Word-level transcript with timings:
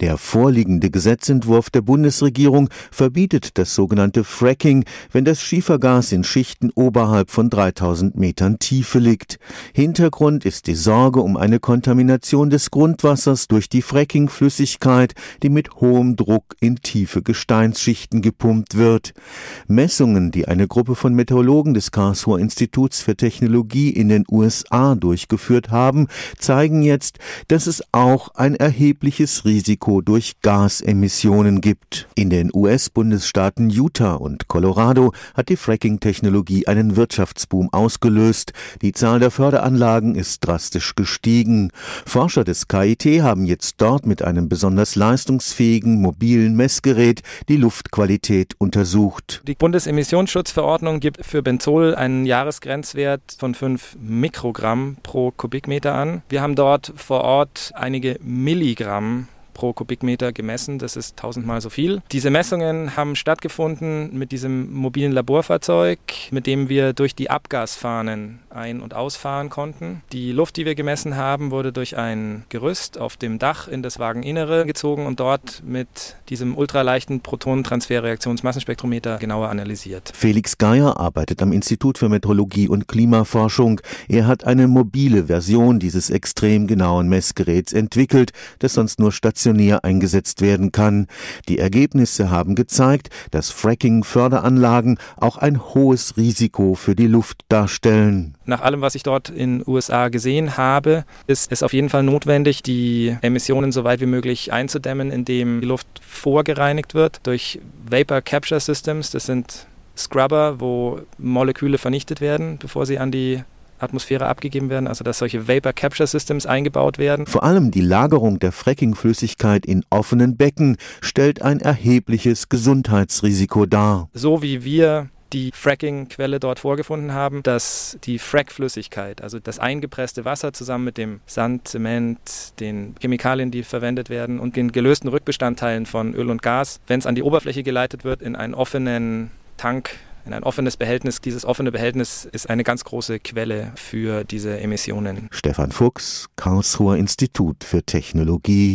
Der 0.00 0.18
vorliegende 0.18 0.90
Gesetzentwurf 0.90 1.70
der 1.70 1.80
Bundesregierung 1.80 2.68
verbietet 2.90 3.56
das 3.56 3.74
sogenannte 3.74 4.24
Fracking, 4.24 4.84
wenn 5.10 5.24
das 5.24 5.40
Schiefergas 5.40 6.12
in 6.12 6.22
Schichten 6.22 6.70
oberhalb 6.74 7.30
von 7.30 7.48
3000 7.48 8.14
Metern 8.14 8.58
Tiefe 8.58 8.98
liegt. 8.98 9.38
Hintergrund 9.72 10.44
ist 10.44 10.66
die 10.66 10.74
Sorge 10.74 11.20
um 11.20 11.38
eine 11.38 11.60
Kontamination 11.60 12.50
des 12.50 12.70
Grundwassers 12.70 13.48
durch 13.48 13.70
die 13.70 13.80
Frackingflüssigkeit, 13.80 15.14
die 15.42 15.48
mit 15.48 15.76
hohem 15.76 16.16
Druck 16.16 16.56
in 16.60 16.76
tiefe 16.76 17.22
Gesteinsschichten 17.22 18.20
gepumpt 18.20 18.76
wird. 18.76 19.14
Messungen, 19.66 20.30
die 20.30 20.46
eine 20.46 20.68
Gruppe 20.68 20.94
von 20.94 21.14
Meteorologen 21.14 21.72
des 21.72 21.90
Karlsruher 21.90 22.38
Instituts 22.38 23.00
für 23.00 23.16
Technologie 23.16 23.88
in 23.88 24.10
den 24.10 24.24
USA 24.30 24.94
durchgeführt 24.94 25.70
haben, 25.70 26.08
zeigen 26.38 26.82
jetzt, 26.82 27.18
dass 27.48 27.66
es 27.66 27.82
auch 27.92 28.34
ein 28.34 28.56
erhebliches 28.56 29.46
Risiko 29.46 29.85
Risiko 29.86 30.00
durch 30.00 30.34
Gasemissionen 30.42 31.60
gibt. 31.60 32.08
In 32.16 32.28
den 32.28 32.50
US-Bundesstaaten 32.52 33.70
Utah 33.70 34.14
und 34.14 34.48
Colorado 34.48 35.12
hat 35.34 35.48
die 35.48 35.56
Fracking-Technologie 35.56 36.66
einen 36.66 36.96
Wirtschaftsboom 36.96 37.72
ausgelöst. 37.72 38.52
Die 38.82 38.92
Zahl 38.92 39.20
der 39.20 39.30
Förderanlagen 39.30 40.16
ist 40.16 40.44
drastisch 40.44 40.96
gestiegen. 40.96 41.70
Forscher 42.04 42.42
des 42.42 42.66
KIT 42.66 43.22
haben 43.22 43.46
jetzt 43.46 43.76
dort 43.80 44.06
mit 44.06 44.22
einem 44.22 44.48
besonders 44.48 44.96
leistungsfähigen 44.96 46.00
mobilen 46.00 46.56
Messgerät 46.56 47.22
die 47.48 47.56
Luftqualität 47.56 48.54
untersucht. 48.58 49.42
Die 49.46 49.54
Bundesemissionsschutzverordnung 49.54 50.98
gibt 50.98 51.24
für 51.24 51.42
Benzol 51.42 51.94
einen 51.94 52.26
Jahresgrenzwert 52.26 53.36
von 53.38 53.54
5 53.54 53.98
Mikrogramm 54.00 54.96
pro 55.04 55.30
Kubikmeter 55.30 55.94
an. 55.94 56.22
Wir 56.28 56.42
haben 56.42 56.56
dort 56.56 56.92
vor 56.96 57.20
Ort 57.22 57.70
einige 57.74 58.18
Milligramm 58.22 59.28
pro 59.56 59.72
Kubikmeter 59.72 60.32
gemessen. 60.32 60.78
Das 60.78 60.96
ist 60.96 61.16
tausendmal 61.16 61.62
so 61.62 61.70
viel. 61.70 62.02
Diese 62.12 62.28
Messungen 62.28 62.94
haben 62.94 63.16
stattgefunden 63.16 64.16
mit 64.16 64.30
diesem 64.30 64.70
mobilen 64.72 65.12
Laborfahrzeug, 65.12 65.98
mit 66.30 66.46
dem 66.46 66.68
wir 66.68 66.92
durch 66.92 67.14
die 67.14 67.30
Abgasfahnen 67.30 68.40
ein- 68.50 68.82
und 68.82 68.92
ausfahren 68.92 69.48
konnten. 69.48 70.02
Die 70.12 70.32
Luft, 70.32 70.58
die 70.58 70.66
wir 70.66 70.74
gemessen 70.74 71.16
haben, 71.16 71.50
wurde 71.50 71.72
durch 71.72 71.96
ein 71.96 72.44
Gerüst 72.50 72.98
auf 72.98 73.16
dem 73.16 73.38
Dach 73.38 73.66
in 73.66 73.82
das 73.82 73.98
Wageninnere 73.98 74.66
gezogen 74.66 75.06
und 75.06 75.20
dort 75.20 75.62
mit 75.64 76.16
diesem 76.28 76.56
ultraleichten 76.56 77.20
Protonentransferreaktionsmassenspektrometer 77.20 79.16
genauer 79.16 79.48
analysiert. 79.48 80.12
Felix 80.14 80.58
Geier 80.58 81.00
arbeitet 81.00 81.40
am 81.40 81.52
Institut 81.52 81.96
für 81.96 82.10
Meteorologie 82.10 82.68
und 82.68 82.88
Klimaforschung. 82.88 83.80
Er 84.06 84.26
hat 84.26 84.44
eine 84.44 84.68
mobile 84.68 85.28
Version 85.28 85.78
dieses 85.78 86.10
extrem 86.10 86.66
genauen 86.66 87.08
Messgeräts 87.08 87.72
entwickelt, 87.72 88.32
das 88.58 88.74
sonst 88.74 88.98
nur 89.00 89.12
stationär 89.12 89.45
stationär 89.46 89.84
eingesetzt 89.84 90.40
werden 90.40 90.72
kann. 90.72 91.06
Die 91.48 91.58
Ergebnisse 91.58 92.30
haben 92.30 92.56
gezeigt, 92.56 93.10
dass 93.30 93.50
Fracking-Förderanlagen 93.50 94.98
auch 95.16 95.36
ein 95.36 95.62
hohes 95.74 96.16
Risiko 96.16 96.74
für 96.74 96.96
die 96.96 97.06
Luft 97.06 97.42
darstellen. 97.48 98.34
Nach 98.44 98.60
allem, 98.60 98.80
was 98.80 98.96
ich 98.96 99.04
dort 99.04 99.28
in 99.28 99.58
den 99.58 99.68
USA 99.68 100.08
gesehen 100.08 100.56
habe, 100.56 101.04
ist 101.28 101.52
es 101.52 101.62
auf 101.62 101.72
jeden 101.72 101.90
Fall 101.90 102.02
notwendig, 102.02 102.64
die 102.64 103.16
Emissionen 103.22 103.70
so 103.70 103.84
weit 103.84 104.00
wie 104.00 104.06
möglich 104.06 104.52
einzudämmen, 104.52 105.12
indem 105.12 105.60
die 105.60 105.66
Luft 105.66 105.86
vorgereinigt 106.00 106.94
wird 106.94 107.20
durch 107.22 107.60
Vapor 107.88 108.22
Capture 108.22 108.60
Systems. 108.60 109.12
Das 109.12 109.26
sind 109.26 109.66
Scrubber, 109.96 110.58
wo 110.58 111.00
Moleküle 111.18 111.78
vernichtet 111.78 112.20
werden, 112.20 112.58
bevor 112.58 112.84
sie 112.84 112.98
an 112.98 113.12
die 113.12 113.42
Atmosphäre 113.78 114.26
abgegeben 114.26 114.70
werden, 114.70 114.86
also 114.86 115.04
dass 115.04 115.18
solche 115.18 115.48
Vapor 115.48 115.72
Capture 115.72 116.06
Systems 116.06 116.46
eingebaut 116.46 116.98
werden. 116.98 117.26
Vor 117.26 117.44
allem 117.44 117.70
die 117.70 117.80
Lagerung 117.80 118.38
der 118.38 118.52
Frackingflüssigkeit 118.52 119.66
in 119.66 119.84
offenen 119.90 120.36
Becken 120.36 120.76
stellt 121.00 121.42
ein 121.42 121.60
erhebliches 121.60 122.48
Gesundheitsrisiko 122.48 123.66
dar. 123.66 124.08
So 124.12 124.42
wie 124.42 124.64
wir 124.64 125.08
die 125.32 125.50
Fracking-Quelle 125.52 126.40
dort 126.40 126.60
vorgefunden 126.60 127.12
haben, 127.12 127.42
dass 127.42 127.98
die 128.04 128.18
Frackflüssigkeit, 128.18 129.22
also 129.22 129.38
das 129.38 129.58
eingepresste 129.58 130.24
Wasser 130.24 130.52
zusammen 130.52 130.84
mit 130.84 130.98
dem 130.98 131.20
Sand, 131.26 131.68
Zement, 131.68 132.58
den 132.60 132.94
Chemikalien, 133.00 133.50
die 133.50 133.62
verwendet 133.62 134.08
werden 134.08 134.38
und 134.38 134.56
den 134.56 134.72
gelösten 134.72 135.08
Rückbestandteilen 135.08 135.86
von 135.86 136.14
Öl 136.14 136.30
und 136.30 136.42
Gas, 136.42 136.80
wenn 136.86 137.00
es 137.00 137.06
an 137.06 137.14
die 137.14 137.22
Oberfläche 137.22 137.62
geleitet 137.62 138.04
wird, 138.04 138.22
in 138.22 138.36
einen 138.36 138.54
offenen 138.54 139.30
Tank 139.56 139.90
in 140.26 140.34
ein 140.34 140.42
offenes 140.42 140.76
Behältnis. 140.76 141.20
Dieses 141.20 141.44
offene 141.44 141.72
Behältnis 141.72 142.28
ist 142.30 142.50
eine 142.50 142.64
ganz 142.64 142.84
große 142.84 143.20
Quelle 143.20 143.72
für 143.76 144.24
diese 144.24 144.58
Emissionen. 144.60 145.28
Stefan 145.30 145.72
Fuchs, 145.72 146.28
Karlsruher 146.36 146.96
Institut 146.96 147.64
für 147.64 147.82
Technologie 147.82 148.74